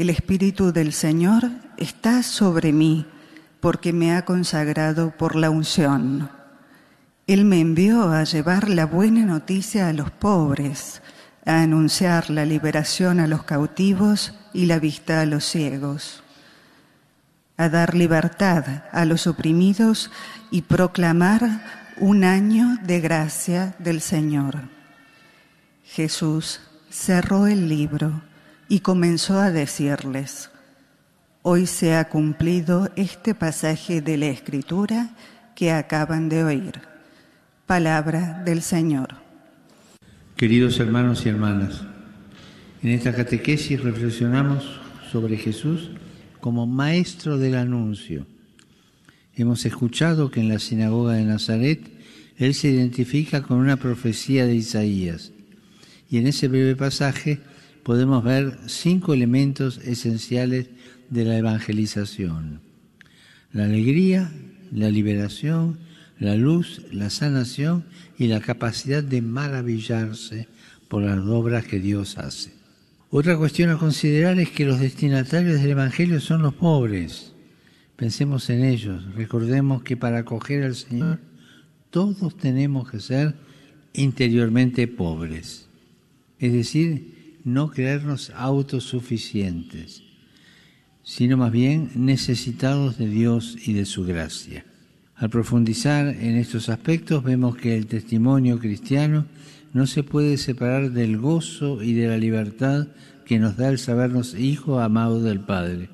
[0.00, 3.04] El Espíritu del Señor está sobre mí
[3.60, 6.30] porque me ha consagrado por la unción.
[7.26, 11.02] Él me envió a llevar la buena noticia a los pobres,
[11.44, 16.22] a anunciar la liberación a los cautivos y la vista a los ciegos,
[17.58, 20.10] a dar libertad a los oprimidos
[20.50, 21.62] y proclamar
[21.98, 24.60] un año de gracia del Señor.
[25.84, 28.29] Jesús cerró el libro
[28.70, 30.48] y comenzó a decirles,
[31.42, 35.16] Hoy se ha cumplido este pasaje de la Escritura
[35.56, 36.80] que acaban de oír.
[37.66, 39.08] Palabra del Señor.
[40.36, 41.82] Queridos hermanos y hermanas,
[42.82, 44.80] en esta catequesis reflexionamos
[45.10, 45.90] sobre Jesús
[46.40, 48.24] como maestro del anuncio.
[49.34, 51.80] Hemos escuchado que en la sinagoga de Nazaret
[52.36, 55.32] Él se identifica con una profecía de Isaías.
[56.08, 57.40] Y en ese breve pasaje
[57.82, 60.68] podemos ver cinco elementos esenciales
[61.08, 62.60] de la evangelización.
[63.52, 64.32] La alegría,
[64.72, 65.78] la liberación,
[66.18, 67.84] la luz, la sanación
[68.18, 70.48] y la capacidad de maravillarse
[70.88, 72.52] por las obras que Dios hace.
[73.10, 77.32] Otra cuestión a considerar es que los destinatarios del Evangelio son los pobres.
[77.96, 79.02] Pensemos en ellos.
[79.14, 81.18] Recordemos que para acoger al Señor
[81.90, 83.34] todos tenemos que ser
[83.92, 85.68] interiormente pobres.
[86.38, 90.02] Es decir, no creernos autosuficientes,
[91.02, 94.64] sino más bien necesitados de Dios y de su gracia.
[95.16, 99.26] Al profundizar en estos aspectos vemos que el testimonio cristiano
[99.72, 102.88] no se puede separar del gozo y de la libertad
[103.24, 105.90] que nos da el sabernos hijo amado del Padre.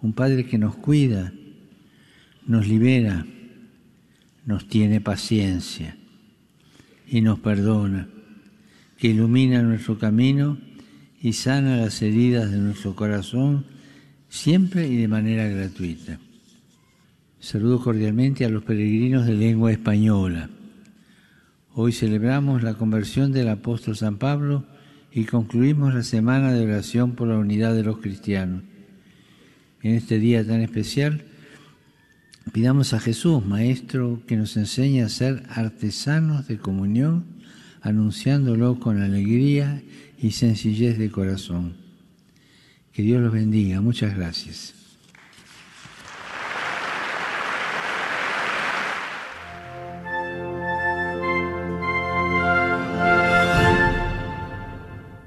[0.00, 1.32] Un Padre que nos cuida,
[2.46, 3.26] nos libera,
[4.44, 5.96] nos tiene paciencia
[7.06, 8.08] y nos perdona,
[9.02, 10.58] que ilumina nuestro camino
[11.20, 13.66] y sana las heridas de nuestro corazón
[14.28, 16.20] siempre y de manera gratuita.
[17.40, 20.50] Saludo cordialmente a los peregrinos de lengua española.
[21.74, 24.66] Hoy celebramos la conversión del apóstol San Pablo
[25.10, 28.62] y concluimos la semana de oración por la unidad de los cristianos.
[29.82, 31.24] En este día tan especial,
[32.52, 37.41] pidamos a Jesús, Maestro, que nos enseñe a ser artesanos de comunión,
[37.82, 39.82] anunciándolo con alegría
[40.18, 41.74] y sencillez de corazón.
[42.92, 43.80] Que Dios los bendiga.
[43.80, 44.81] Muchas gracias.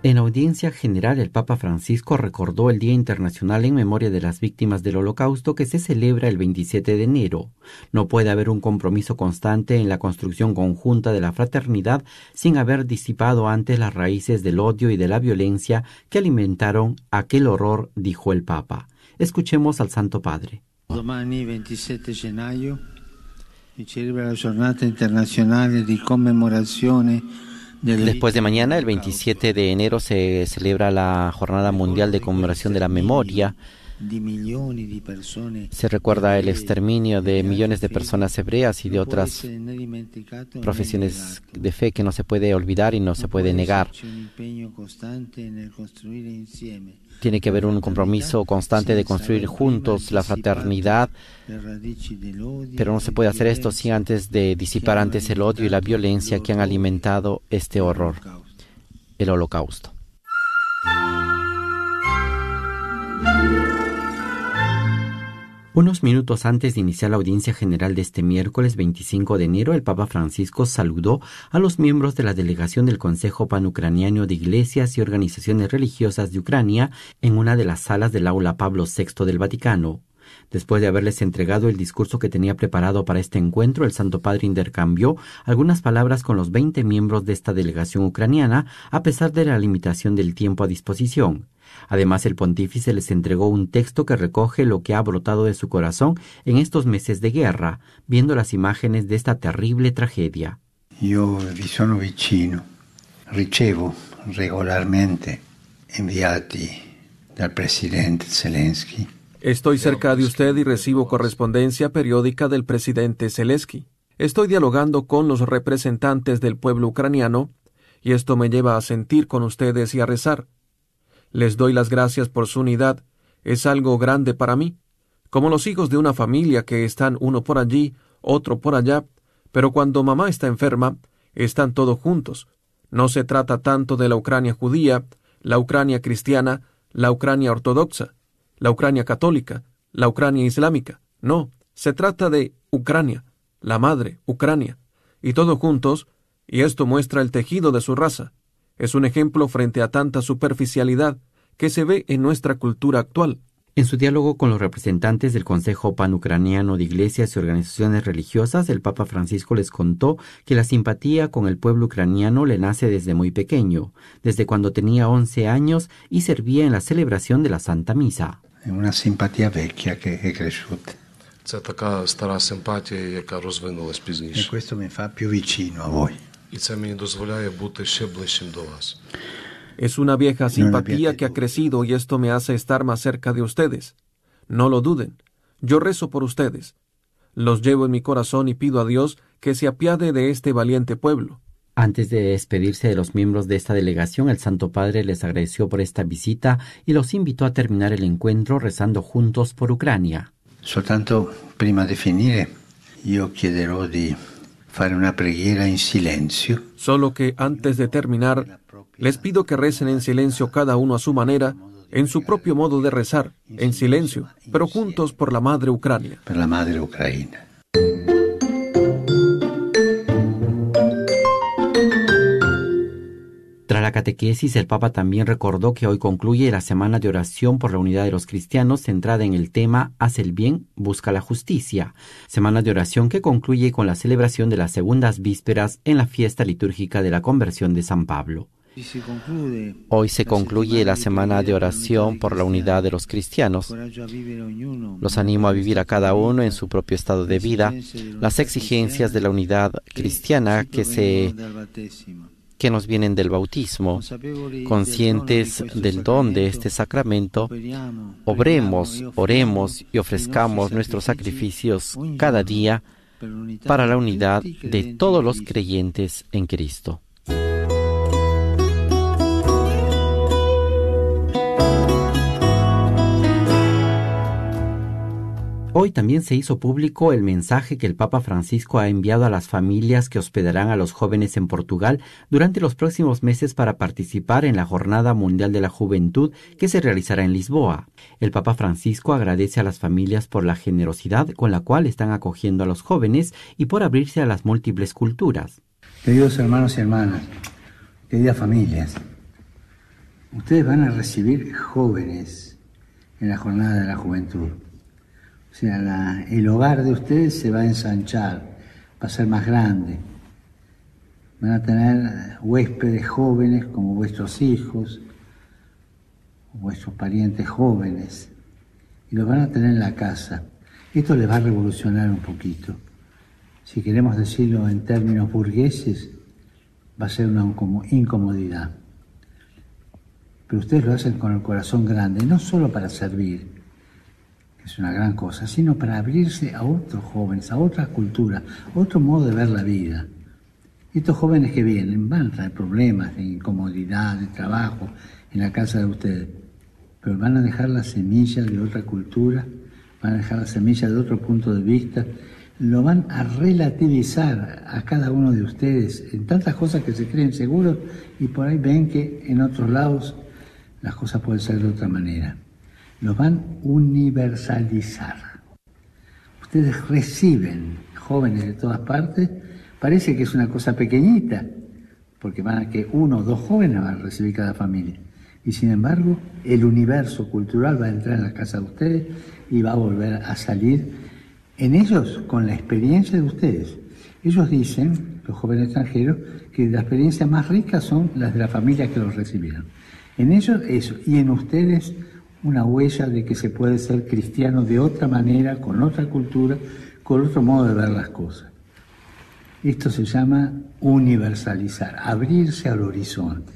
[0.06, 4.84] En audiencia general, el Papa Francisco recordó el Día Internacional en Memoria de las Víctimas
[4.84, 7.50] del Holocausto que se celebra el 27 de enero.
[7.92, 12.04] No puede haber un compromiso constante en la construcción conjunta de la fraternidad
[12.36, 17.48] sin haber disipado antes las raíces del odio y de la violencia que alimentaron aquel
[17.48, 18.88] horror, dijo el Papa.
[19.18, 20.62] Escuchemos al Santo Padre.
[20.88, 22.78] Domani 27 gennaio
[23.76, 27.55] si celebra la giornata internazionale di commemorazione
[27.86, 32.80] Después de mañana, el 27 de enero, se celebra la Jornada Mundial de Conmemoración de
[32.80, 33.56] la Memoria.
[35.70, 39.48] Se recuerda el exterminio de millones de personas hebreas y de otras
[40.62, 43.92] profesiones de fe que no se puede olvidar y no se puede negar.
[47.26, 51.10] Tiene que haber un compromiso constante de construir juntos la fraternidad,
[52.78, 55.80] pero no se puede hacer esto sin antes de disipar antes el odio y la
[55.80, 58.18] violencia que han alimentado este horror,
[59.18, 59.92] el holocausto.
[65.76, 69.84] Unos minutos antes de iniciar la audiencia general de este miércoles 25 de enero, el
[69.84, 71.20] Papa Francisco saludó
[71.52, 76.40] a los miembros de la delegación del Consejo Panucraniano de Iglesias y Organizaciones Religiosas de
[76.40, 76.92] Ucrania
[77.22, 80.05] en una de las salas del aula Pablo VI del Vaticano.
[80.52, 84.48] Después de haberles entregado el discurso que tenía preparado para este encuentro, el Santo Padre
[84.48, 89.60] intercambió algunas palabras con los veinte miembros de esta delegación ucraniana, a pesar de la
[89.60, 91.48] limitación del tiempo a disposición.
[91.88, 95.70] Además, el pontífice les entregó un texto que recoge lo que ha brotado de su
[95.70, 100.60] corazón en estos meses de guerra, viendo las imágenes de esta terrible tragedia.
[101.02, 102.64] Yo vi sono vicino,
[103.32, 103.94] ricevo
[104.28, 105.42] regolarmente
[105.98, 106.70] inviati
[107.36, 109.15] dal presidente Zelensky.
[109.46, 113.86] Estoy cerca de usted y recibo correspondencia periódica del presidente Zelensky.
[114.18, 117.52] Estoy dialogando con los representantes del pueblo ucraniano
[118.02, 120.48] y esto me lleva a sentir con ustedes y a rezar.
[121.30, 123.04] Les doy las gracias por su unidad.
[123.44, 124.80] Es algo grande para mí,
[125.30, 129.06] como los hijos de una familia que están uno por allí, otro por allá,
[129.52, 130.98] pero cuando mamá está enferma,
[131.36, 132.48] están todos juntos.
[132.90, 135.06] No se trata tanto de la Ucrania judía,
[135.40, 138.16] la Ucrania cristiana, la Ucrania ortodoxa,
[138.58, 141.02] la Ucrania católica, la Ucrania islámica.
[141.22, 143.26] No, se trata de Ucrania,
[143.62, 144.78] la madre, Ucrania,
[145.22, 146.08] y todos juntos,
[146.48, 148.34] y esto muestra el tejido de su raza.
[148.78, 151.18] Es un ejemplo frente a tanta superficialidad
[151.58, 153.40] que se ve en nuestra cultura actual.
[153.77, 158.83] En su diálogo con los representantes del Consejo Panucraniano de Iglesias y Organizaciones Religiosas, el
[158.83, 163.31] Papa Francisco les contó que la simpatía con el pueblo ucraniano le nace desde muy
[163.31, 168.41] pequeño, desde cuando tenía 11 años y servía en la celebración de la Santa Misa.
[168.63, 170.93] È una simpatia vecchia che è cresciuta
[171.45, 174.51] Це така стара симпатія, яка розвинулась e пізніше.
[174.51, 176.13] questo mi fa più vicino a voi.
[176.53, 178.97] І це мені дозволяє бути ще ближчим до вас.
[179.78, 183.42] Es una vieja simpatía que ha crecido y esto me hace estar más cerca de
[183.42, 183.96] ustedes.
[184.48, 185.18] No lo duden.
[185.62, 186.76] Yo rezo por ustedes.
[187.34, 190.96] Los llevo en mi corazón y pido a Dios que se apiade de este valiente
[190.96, 191.42] pueblo.
[191.76, 195.82] Antes de despedirse de los miembros de esta delegación, el Santo Padre les agradeció por
[195.82, 200.32] esta visita y los invitó a terminar el encuentro rezando juntos por Ucrania.
[200.62, 202.50] Soltanto prima di finire
[203.04, 204.16] io chiederò di
[204.66, 208.60] fare una preghiera in silenzio Solo que antes de terminar,
[208.98, 211.56] les pido que recen en silencio cada uno a su manera,
[211.92, 216.20] en su propio modo de rezar, en silencio, pero juntos por la Madre Ucrania.
[216.24, 217.46] per la madre ucraina.
[223.68, 227.72] Tras la catequesis, el Papa también recordó que hoy concluye la semana de oración por
[227.72, 231.96] la unidad de los cristianos centrada en el tema Haz el bien, busca la justicia,
[232.28, 236.46] semana de oración que concluye con la celebración de las segundas vísperas en la fiesta
[236.46, 238.50] litúrgica de la conversión de San Pablo.
[239.90, 243.74] Hoy se concluye la semana de oración por la unidad de los cristianos.
[245.00, 247.74] Los animo a vivir a cada uno en su propio estado de vida.
[248.20, 251.34] las exigencias de la unidad cristiana que se
[252.58, 254.00] que nos vienen del bautismo,
[254.66, 257.50] conscientes del don de este sacramento,
[258.24, 262.82] obremos, oremos y ofrezcamos nuestros sacrificios cada día
[263.66, 267.02] para la unidad de todos los creyentes en Cristo.
[275.78, 279.50] Hoy también se hizo público el mensaje que el Papa Francisco ha enviado a las
[279.50, 284.56] familias que hospedarán a los jóvenes en Portugal durante los próximos meses para participar en
[284.56, 287.90] la Jornada Mundial de la Juventud que se realizará en Lisboa.
[288.22, 292.64] El Papa Francisco agradece a las familias por la generosidad con la cual están acogiendo
[292.64, 295.62] a los jóvenes y por abrirse a las múltiples culturas.
[296.06, 297.22] Queridos hermanos y hermanas,
[298.08, 298.96] queridas familias,
[300.32, 302.58] ustedes van a recibir jóvenes
[303.20, 304.52] en la jornada de la juventud.
[305.56, 308.42] O sea, el hogar de ustedes se va a ensanchar,
[309.02, 309.98] va a ser más grande.
[311.40, 315.00] Van a tener huéspedes jóvenes como vuestros hijos,
[316.52, 318.28] vuestros parientes jóvenes,
[319.10, 320.44] y los van a tener en la casa.
[320.94, 322.76] Esto les va a revolucionar un poquito.
[323.64, 326.10] Si queremos decirlo en términos burgueses,
[327.02, 328.72] va a ser una incomo- incomodidad.
[330.48, 333.55] Pero ustedes lo hacen con el corazón grande, no solo para servir,
[334.66, 338.42] es una gran cosa, sino para abrirse a otros jóvenes, a otra cultura,
[338.74, 340.08] otro modo de ver la vida.
[340.92, 344.90] Estos jóvenes que vienen van a traer problemas de incomodidad, de trabajo
[345.32, 346.28] en la casa de ustedes,
[347.00, 349.46] pero van a dejar la semilla de otra cultura,
[350.02, 352.04] van a dejar la semilla de otro punto de vista,
[352.58, 357.34] lo van a relativizar a cada uno de ustedes en tantas cosas que se creen
[357.34, 357.78] seguros
[358.20, 360.16] y por ahí ven que en otros lados
[360.82, 362.38] las cosas pueden ser de otra manera.
[363.06, 365.16] Los van a universalizar.
[366.42, 369.30] Ustedes reciben jóvenes de todas partes,
[369.80, 371.46] parece que es una cosa pequeñita,
[372.18, 374.96] porque van a que uno o dos jóvenes van a recibir cada familia.
[375.44, 379.06] Y sin embargo, el universo cultural va a entrar en la casa de ustedes
[379.52, 380.92] y va a volver a salir
[381.60, 383.78] en ellos con la experiencia de ustedes.
[384.24, 386.18] Ellos dicen, los jóvenes extranjeros,
[386.52, 389.66] que las experiencias más ricas son las de la familia que los recibieron.
[390.18, 391.94] En ellos eso, y en ustedes
[392.46, 396.56] una huella de que se puede ser cristiano de otra manera, con otra cultura,
[397.04, 398.52] con otro modo de ver las cosas.
[399.64, 403.52] Esto se llama universalizar, abrirse al horizonte.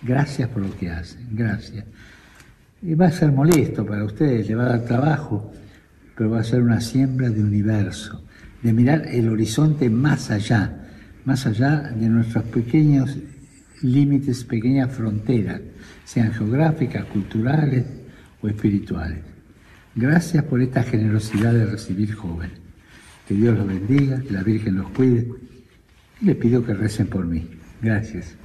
[0.00, 1.84] Gracias por lo que hacen, gracias.
[2.80, 5.50] Y va a ser molesto para ustedes, le va a dar trabajo,
[6.16, 8.22] pero va a ser una siembra de universo,
[8.62, 10.86] de mirar el horizonte más allá,
[11.24, 13.18] más allá de nuestros pequeños
[13.82, 15.60] límites, pequeñas fronteras,
[16.04, 17.97] sean geográficas, culturales
[18.42, 19.18] o espirituales.
[19.94, 22.58] Gracias por esta generosidad de recibir jóvenes.
[23.26, 25.28] Que Dios los bendiga, que la Virgen los cuide.
[26.20, 27.46] Y les pido que recen por mí.
[27.82, 28.36] Gracias.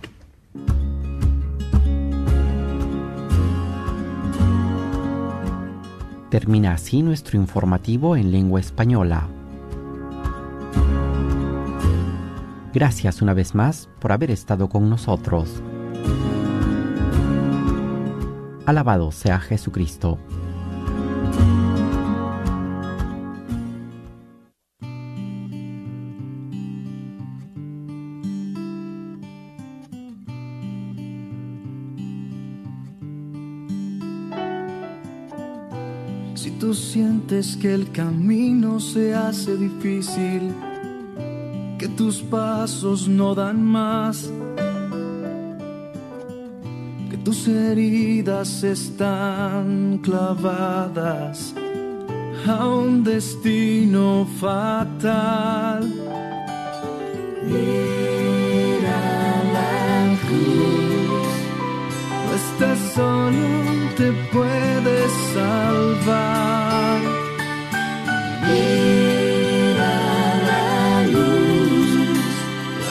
[6.29, 9.27] Termina así nuestro informativo en lengua española.
[12.73, 15.61] Gracias una vez más por haber estado con nosotros.
[18.65, 20.19] Alabado sea Jesucristo.
[36.35, 40.53] Si tú sientes que el camino se hace difícil,
[41.77, 44.31] que tus pasos no dan más,
[47.23, 51.55] tus heridas están clavadas
[52.45, 55.83] a un destino fatal.
[57.47, 58.99] Mira
[59.55, 61.31] la cruz,
[62.25, 63.47] no estás solo,
[63.95, 66.99] te puedes salvar.
[68.49, 69.93] Mira
[70.49, 71.89] la luz,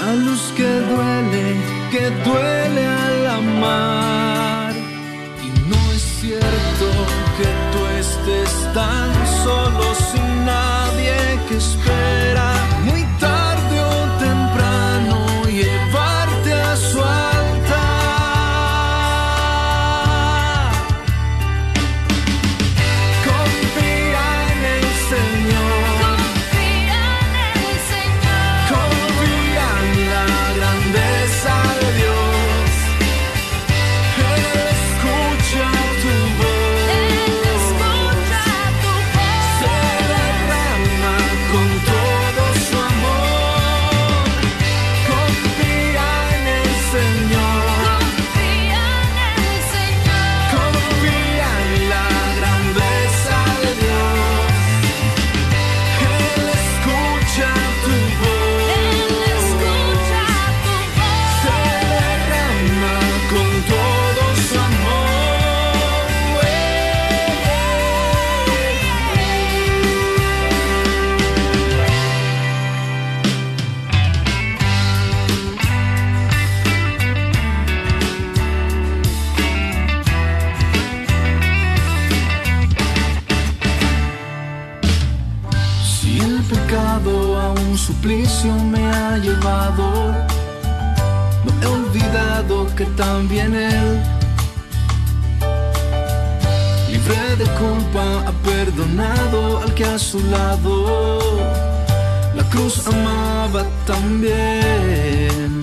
[0.00, 1.46] la luz que duele,
[1.90, 4.21] que duele al amar.
[8.72, 9.01] está
[99.94, 101.18] a su lado,
[102.34, 105.61] la cruz amaba también.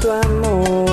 [0.00, 0.87] tu amor.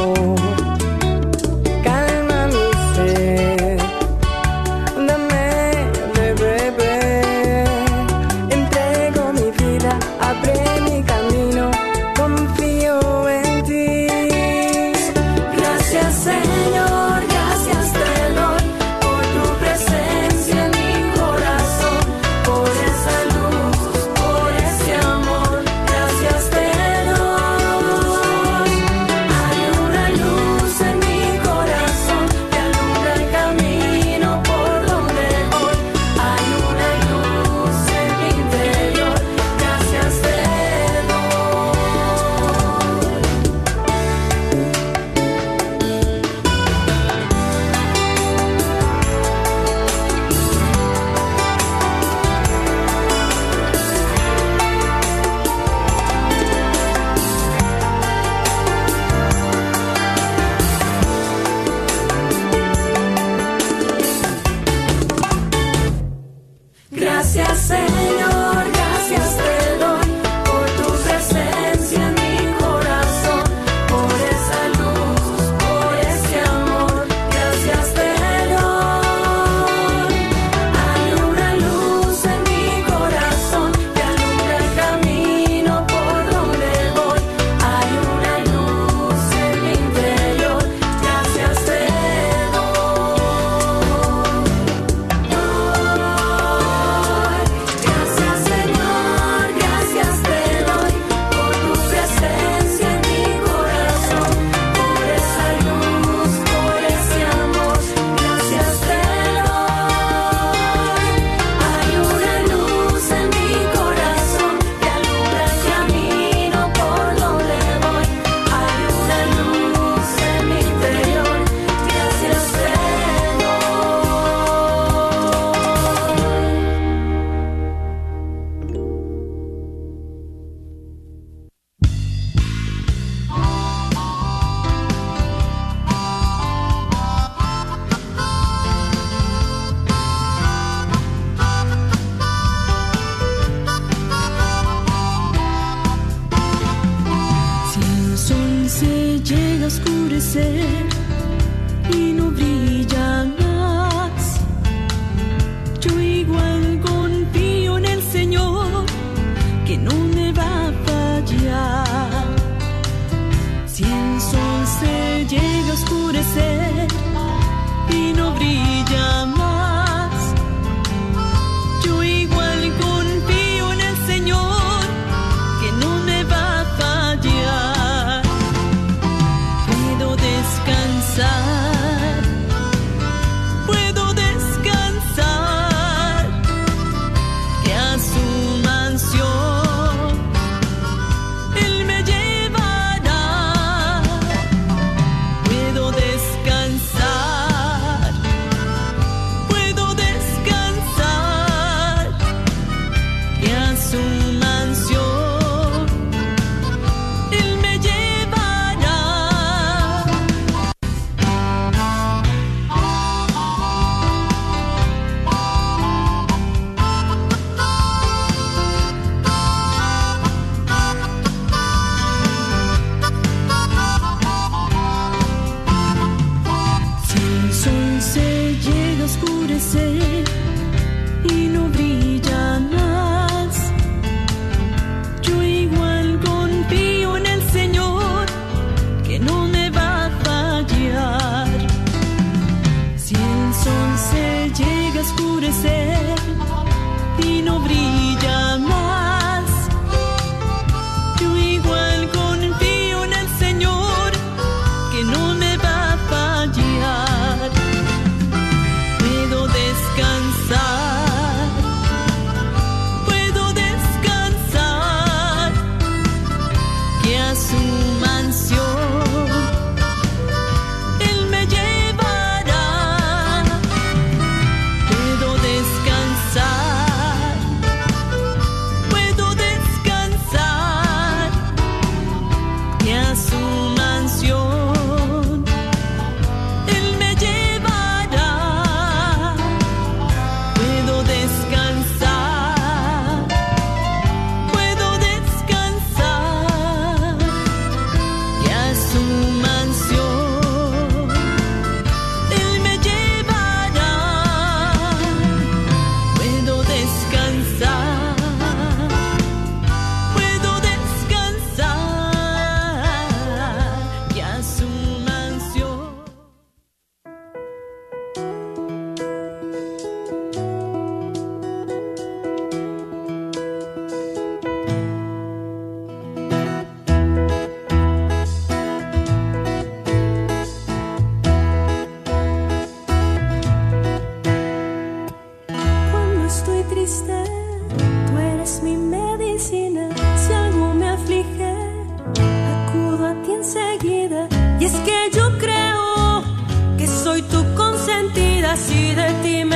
[348.55, 349.54] así de ti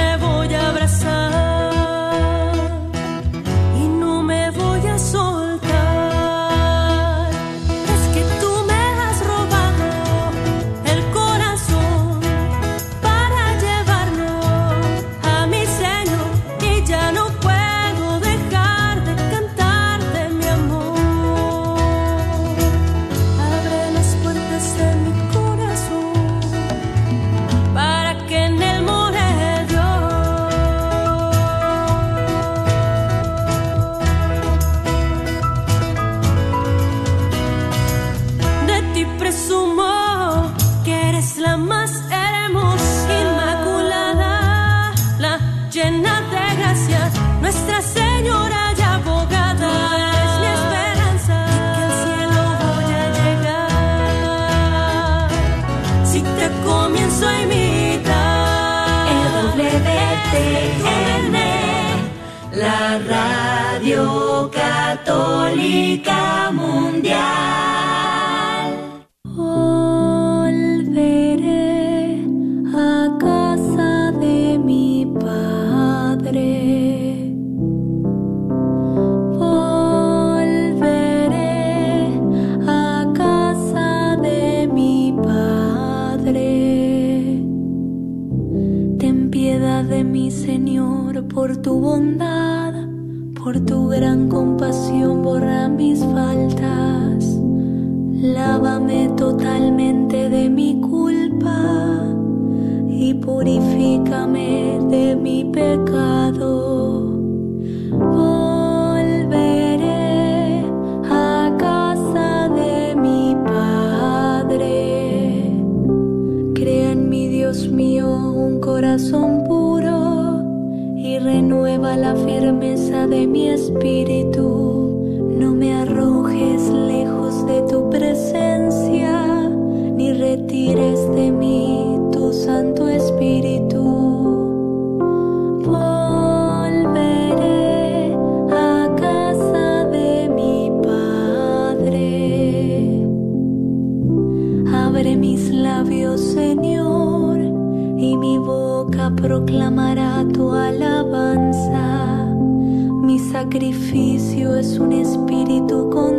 [98.90, 102.08] Líbrame totalmente de mi culpa
[102.90, 107.14] y purifícame de mi pecado.
[107.92, 109.44] Volveré
[111.08, 114.74] a casa de mi Padre.
[116.56, 120.42] Crea en mi Dios mío un corazón puro
[120.98, 124.29] y renueva la firmeza de mi espíritu.
[130.80, 133.84] eres de mí, tu Santo Espíritu.
[135.66, 137.36] Volveré
[138.52, 142.00] a casa de mi Padre.
[144.74, 147.40] Abre mis labios, Señor,
[147.98, 152.26] y mi boca proclamará tu alabanza.
[153.04, 156.19] Mi sacrificio es un espíritu con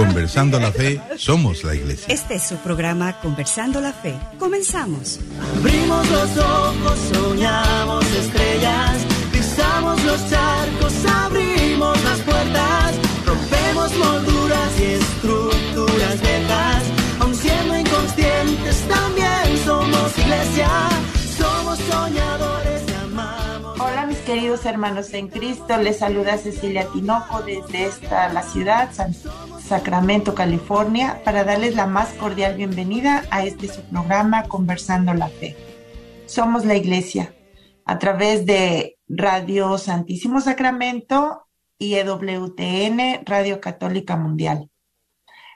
[0.00, 2.06] Conversando la fe, somos la iglesia.
[2.08, 4.14] Este es su programa Conversando la Fe.
[4.38, 5.20] Comenzamos.
[5.58, 8.96] Abrimos los ojos, soñamos estrellas,
[9.30, 11.49] pisamos los charcos, abrimos
[24.30, 29.12] queridos hermanos en Cristo, les saluda Cecilia Tinoco desde esta la ciudad San
[29.58, 35.56] Sacramento, California, para darles la más cordial bienvenida a este programa Conversando la Fe.
[36.26, 37.34] Somos la Iglesia
[37.84, 44.70] a través de Radio Santísimo Sacramento y EWTN, Radio Católica Mundial.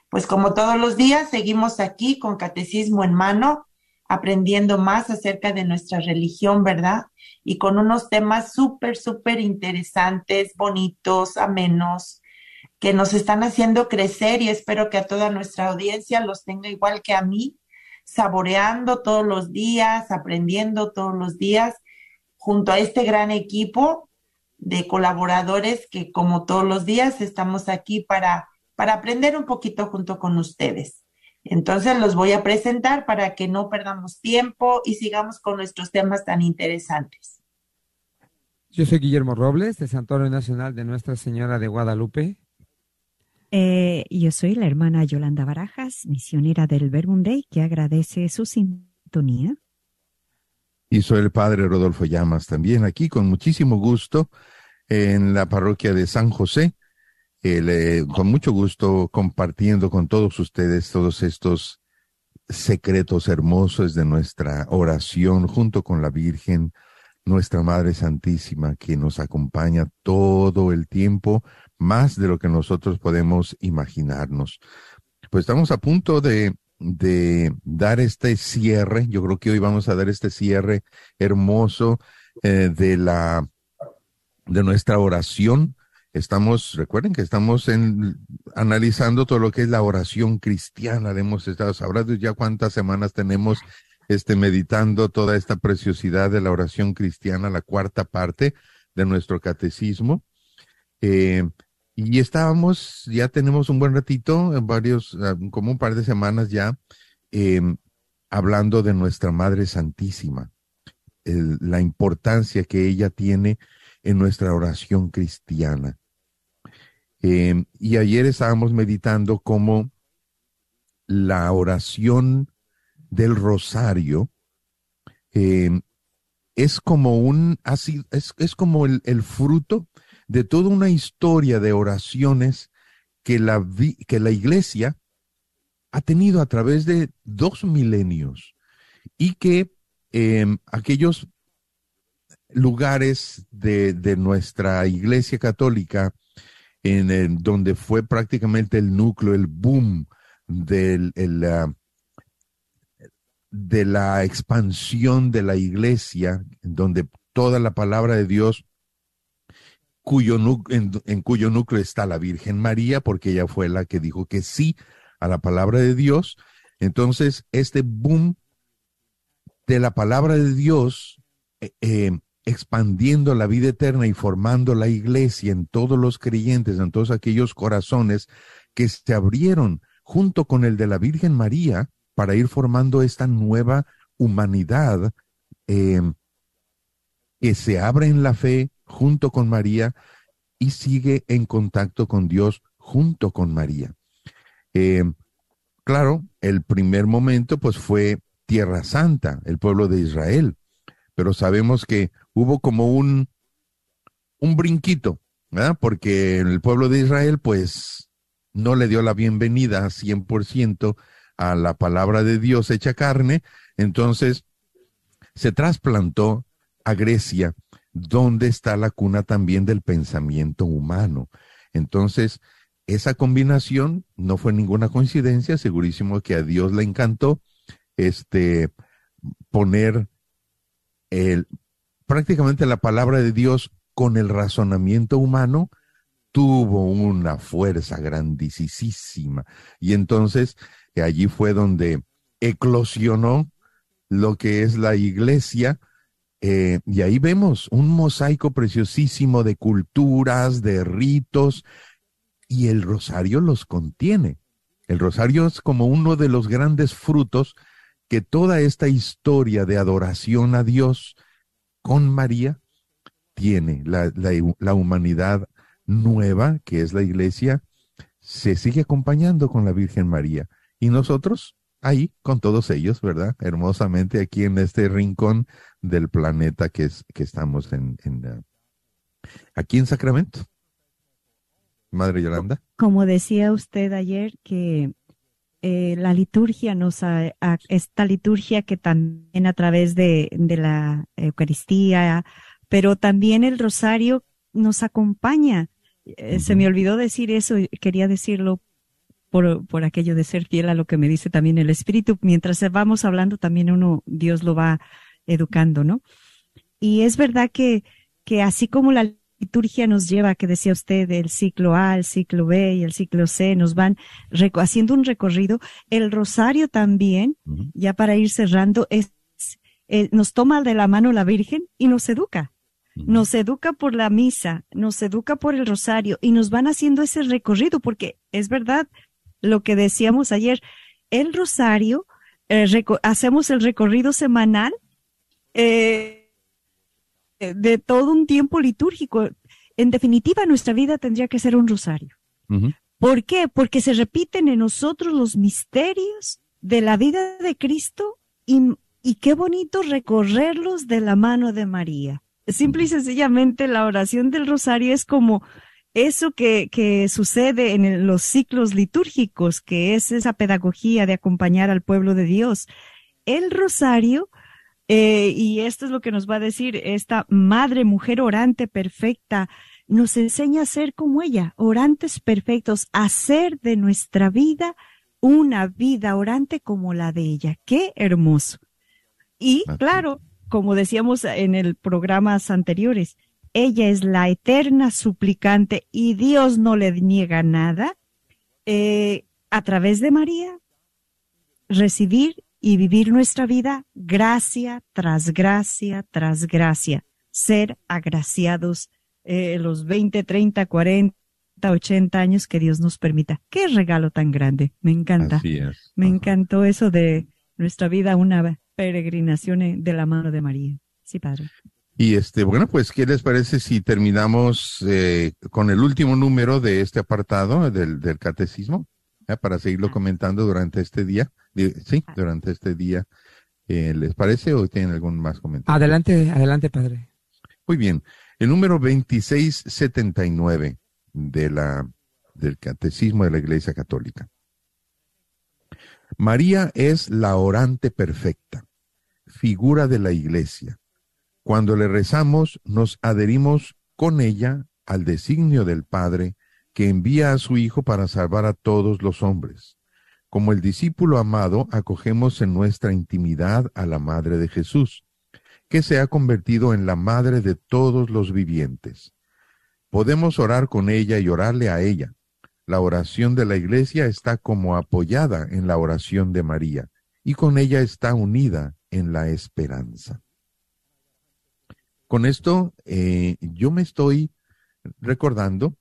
[0.08, 3.68] Pues como todos los días, seguimos aquí con catecismo en mano,
[4.14, 7.04] aprendiendo más acerca de nuestra religión, ¿verdad?
[7.42, 12.22] Y con unos temas súper, súper interesantes, bonitos, amenos,
[12.78, 17.02] que nos están haciendo crecer y espero que a toda nuestra audiencia los tenga igual
[17.02, 17.56] que a mí,
[18.04, 21.74] saboreando todos los días, aprendiendo todos los días,
[22.36, 24.10] junto a este gran equipo
[24.58, 30.18] de colaboradores que como todos los días estamos aquí para, para aprender un poquito junto
[30.18, 31.03] con ustedes.
[31.44, 36.24] Entonces los voy a presentar para que no perdamos tiempo y sigamos con nuestros temas
[36.24, 37.42] tan interesantes.
[38.70, 42.38] Yo soy Guillermo Robles, de Santuario Nacional de Nuestra Señora de Guadalupe.
[43.52, 49.54] Eh, yo soy la hermana Yolanda Barajas, misionera del Verbum Dei, que agradece su sintonía.
[50.90, 54.28] Y soy el padre Rodolfo Llamas, también aquí con muchísimo gusto
[54.88, 56.74] en la parroquia de San José,
[57.44, 61.80] eh, con mucho gusto compartiendo con todos ustedes todos estos
[62.48, 66.72] secretos hermosos de nuestra oración junto con la Virgen,
[67.24, 71.42] nuestra Madre Santísima, que nos acompaña todo el tiempo,
[71.78, 74.58] más de lo que nosotros podemos imaginarnos.
[75.30, 79.94] Pues estamos a punto de, de dar este cierre, yo creo que hoy vamos a
[79.94, 80.82] dar este cierre
[81.18, 81.98] hermoso
[82.42, 83.46] eh, de la
[84.46, 85.76] de nuestra oración.
[86.14, 88.24] Estamos, recuerden que estamos en,
[88.54, 91.10] analizando todo lo que es la oración cristiana.
[91.10, 93.58] Hemos estado, sabrás ya cuántas semanas tenemos
[94.06, 98.54] este, meditando toda esta preciosidad de la oración cristiana, la cuarta parte
[98.94, 100.22] de nuestro catecismo.
[101.00, 101.50] Eh,
[101.96, 105.18] y estábamos, ya tenemos un buen ratito, varios,
[105.50, 106.78] como un par de semanas ya,
[107.32, 107.60] eh,
[108.30, 110.52] hablando de nuestra Madre Santísima,
[111.24, 113.58] la importancia que ella tiene
[114.04, 115.98] en nuestra oración cristiana.
[117.26, 119.90] Eh, y ayer estábamos meditando cómo
[121.06, 122.52] la oración
[123.08, 124.30] del rosario
[125.32, 125.70] eh,
[126.54, 129.88] es como un, así, es, es como el, el, fruto
[130.28, 132.70] de toda una historia de oraciones
[133.22, 133.66] que la,
[134.06, 134.98] que la iglesia
[135.92, 138.54] ha tenido a través de dos milenios
[139.16, 139.74] y que
[140.12, 141.26] eh, aquellos
[142.50, 146.14] lugares de, de, nuestra iglesia católica
[146.84, 150.06] en donde fue prácticamente el núcleo, el boom
[150.46, 151.74] del, el, uh,
[153.50, 158.66] de la expansión de la iglesia, donde toda la palabra de Dios,
[160.02, 160.36] cuyo
[160.68, 164.42] en, en, cuyo núcleo está la Virgen María, porque ella fue la que dijo que
[164.42, 164.76] sí
[165.20, 166.36] a la palabra de Dios.
[166.80, 168.36] Entonces, este boom
[169.66, 171.22] de la palabra de Dios,
[171.60, 172.10] eh, eh,
[172.44, 177.54] expandiendo la vida eterna y formando la iglesia en todos los creyentes, en todos aquellos
[177.54, 178.28] corazones
[178.74, 183.86] que se abrieron junto con el de la Virgen María para ir formando esta nueva
[184.18, 185.12] humanidad
[185.66, 186.00] eh,
[187.40, 189.94] que se abre en la fe junto con María
[190.58, 193.94] y sigue en contacto con Dios junto con María.
[194.74, 195.04] Eh,
[195.84, 200.56] claro, el primer momento pues fue Tierra Santa, el pueblo de Israel,
[201.14, 203.28] pero sabemos que hubo como un,
[204.38, 205.20] un brinquito,
[205.50, 205.78] ¿verdad?
[205.80, 208.10] Porque el pueblo de Israel, pues,
[208.52, 210.96] no le dio la bienvenida 100%
[211.36, 213.42] a la palabra de Dios hecha carne,
[213.76, 214.44] entonces
[215.34, 216.44] se trasplantó
[216.84, 217.54] a Grecia,
[217.92, 221.28] donde está la cuna también del pensamiento humano.
[221.72, 222.40] Entonces,
[222.86, 227.40] esa combinación no fue ninguna coincidencia, segurísimo que a Dios le encantó
[227.96, 228.70] este
[229.50, 230.08] poner
[231.10, 231.46] el,
[232.06, 235.70] prácticamente la palabra de Dios con el razonamiento humano
[236.32, 239.44] tuvo una fuerza grandísima.
[239.78, 240.56] Y entonces
[240.94, 242.02] eh, allí fue donde
[242.40, 243.50] eclosionó
[244.08, 245.78] lo que es la iglesia.
[246.40, 251.64] eh, y ahí vemos un mosaico preciosísimo de culturas, de ritos,
[252.48, 254.38] y el rosario los contiene.
[254.86, 257.54] El rosario es como uno de los grandes frutos
[258.08, 261.16] que toda esta historia de adoración a Dios
[261.84, 262.58] con María
[263.34, 263.82] tiene.
[263.84, 264.10] La,
[264.58, 265.46] la, humanidad
[265.84, 267.62] nueva, que es la iglesia,
[268.20, 270.48] se sigue acompañando con la Virgen María.
[270.80, 273.36] Y nosotros, ahí, con todos ellos, ¿verdad?
[273.38, 275.46] Hermosamente aquí en este rincón
[275.82, 278.44] del planeta que, es, que estamos en, en
[279.54, 280.40] aquí en Sacramento.
[281.90, 282.62] Madre Yolanda.
[282.76, 284.94] Como decía usted ayer, que
[285.66, 287.32] eh, la liturgia nos, a,
[287.70, 292.26] esta liturgia que también a través de, de la Eucaristía,
[292.68, 295.70] pero también el rosario nos acompaña.
[296.04, 298.60] Eh, se me olvidó decir eso, quería decirlo
[299.30, 302.18] por, por aquello de ser fiel a lo que me dice también el Espíritu.
[302.20, 304.80] Mientras vamos hablando, también uno, Dios lo va
[305.26, 306.02] educando, ¿no?
[306.78, 307.84] Y es verdad que,
[308.24, 312.46] que así como la liturgia nos lleva, que decía usted, el ciclo A, el ciclo
[312.46, 313.96] B y el ciclo C, nos van
[314.54, 315.58] haciendo un recorrido.
[315.90, 317.70] El rosario también, uh -huh.
[317.74, 319.12] ya para ir cerrando, es,
[319.88, 322.52] eh, nos toma de la mano la Virgen y nos educa.
[322.96, 323.06] Uh -huh.
[323.06, 327.22] Nos educa por la misa, nos educa por el rosario y nos van haciendo ese
[327.22, 328.88] recorrido, porque es verdad
[329.40, 330.60] lo que decíamos ayer,
[331.10, 332.06] el rosario,
[332.48, 332.66] eh,
[333.02, 334.72] hacemos el recorrido semanal.
[335.54, 336.23] Eh,
[337.40, 339.28] de todo un tiempo litúrgico.
[339.76, 342.16] En definitiva, nuestra vida tendría que ser un rosario.
[342.48, 342.74] Uh -huh.
[342.98, 343.48] ¿Por qué?
[343.48, 348.60] Porque se repiten en nosotros los misterios de la vida de Cristo y,
[349.02, 352.22] y qué bonito recorrerlos de la mano de María.
[352.46, 355.42] Simple y sencillamente la oración del rosario es como
[355.94, 361.82] eso que, que sucede en los ciclos litúrgicos, que es esa pedagogía de acompañar al
[361.82, 362.66] pueblo de Dios.
[363.26, 364.28] El rosario
[364.88, 369.48] eh, y esto es lo que nos va a decir esta madre, mujer orante perfecta,
[369.86, 374.76] nos enseña a ser como ella, orantes perfectos, a hacer de nuestra vida
[375.20, 377.56] una vida orante como la de ella.
[377.64, 378.58] Qué hermoso.
[379.38, 383.16] Y claro, como decíamos en el programas anteriores,
[383.54, 387.96] ella es la eterna suplicante y Dios no le niega nada.
[388.66, 390.58] Eh, a través de María,
[391.68, 398.88] recibir y vivir nuestra vida gracia tras gracia tras gracia, ser agraciados
[399.22, 401.14] eh, los 20, 30, 40,
[401.62, 403.42] 80 años que Dios nos permita.
[403.50, 405.42] Qué regalo tan grande, me encanta.
[405.44, 405.92] Es.
[405.94, 407.26] Me encantó eso de
[407.58, 410.78] nuestra vida, una peregrinación de la mano de María.
[411.02, 411.50] Sí, Padre.
[411.98, 416.80] Y este, bueno, pues, ¿qué les parece si terminamos eh, con el último número de
[416.80, 418.86] este apartado del, del catecismo?
[419.28, 419.36] ¿eh?
[419.36, 421.30] Para seguirlo comentando durante este día.
[421.54, 423.04] Sí, durante este día.
[423.66, 425.76] Eh, ¿Les parece o tienen algún más comentario?
[425.76, 427.08] Adelante, adelante, padre.
[427.66, 428.02] Muy bien.
[428.38, 430.78] El número 2679
[431.12, 431.88] de la,
[432.34, 434.28] del Catecismo de la Iglesia Católica.
[436.18, 438.66] María es la orante perfecta,
[439.26, 440.78] figura de la Iglesia.
[441.42, 446.36] Cuando le rezamos, nos adherimos con ella al designio del Padre
[446.72, 449.76] que envía a su Hijo para salvar a todos los hombres.
[450.34, 455.04] Como el discípulo amado, acogemos en nuestra intimidad a la Madre de Jesús,
[455.68, 459.12] que se ha convertido en la Madre de todos los vivientes.
[459.90, 462.14] Podemos orar con ella y orarle a ella.
[462.66, 466.88] La oración de la Iglesia está como apoyada en la oración de María,
[467.22, 470.20] y con ella está unida en la esperanza.
[472.08, 474.32] Con esto, eh, yo me estoy
[474.98, 475.76] recordando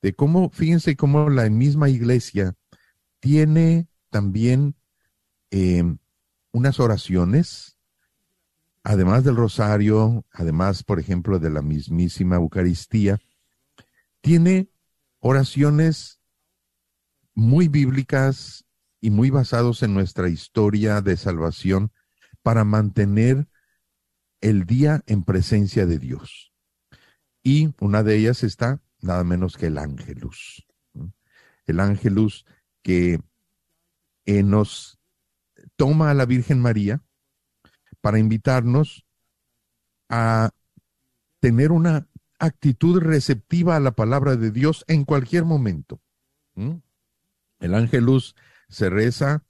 [0.00, 2.54] de cómo, fíjense cómo la misma iglesia
[3.20, 4.74] tiene también
[5.50, 5.84] eh,
[6.52, 7.78] unas oraciones,
[8.82, 13.18] además del rosario, además, por ejemplo, de la mismísima Eucaristía,
[14.20, 14.68] tiene
[15.20, 16.20] oraciones
[17.34, 18.64] muy bíblicas
[19.00, 21.92] y muy basados en nuestra historia de salvación
[22.42, 23.48] para mantener
[24.40, 26.52] el día en presencia de Dios.
[27.42, 30.66] Y una de ellas está nada menos que el ángelus.
[31.66, 32.46] El ángelus
[32.82, 33.20] que
[34.28, 35.00] eh, nos
[35.76, 37.02] toma a la Virgen María
[38.02, 39.06] para invitarnos
[40.10, 40.50] a
[41.40, 42.06] tener una
[42.38, 46.02] actitud receptiva a la palabra de Dios en cualquier momento.
[46.56, 46.74] ¿Mm?
[47.60, 48.36] El ángelus
[48.68, 49.44] se reza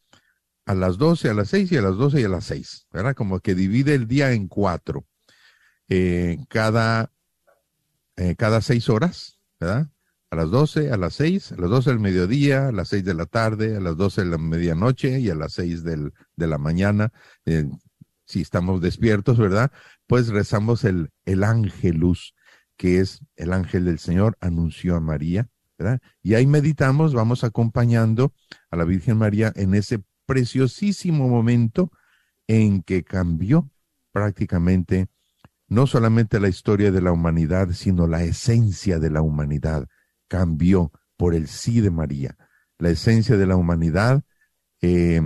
[0.64, 3.16] a las 12, a las 6 y a las 12 y a las 6, ¿verdad?
[3.16, 5.07] Como que divide el día en cuatro.
[5.89, 7.11] eh, cada,
[8.16, 9.91] eh, cada seis horas, ¿verdad?
[10.31, 13.14] A las 12, a las 6, a las 12 del mediodía, a las 6 de
[13.14, 16.59] la tarde, a las 12 de la medianoche y a las 6 del, de la
[16.59, 17.12] mañana.
[17.47, 17.64] Eh,
[18.26, 19.72] si estamos despiertos, ¿verdad?
[20.07, 22.35] Pues rezamos el, el ángelus,
[22.76, 25.49] que es el ángel del Señor, anunció a María,
[25.79, 26.01] ¿verdad?
[26.22, 28.35] Y ahí meditamos, vamos acompañando
[28.70, 31.91] a la Virgen María en ese preciosísimo momento
[32.47, 33.70] en que cambió
[34.12, 35.09] prácticamente
[35.68, 39.87] no solamente la historia de la humanidad, sino la esencia de la humanidad
[40.29, 42.37] cambió por el sí de María.
[42.79, 44.22] La esencia de la humanidad
[44.81, 45.20] eh,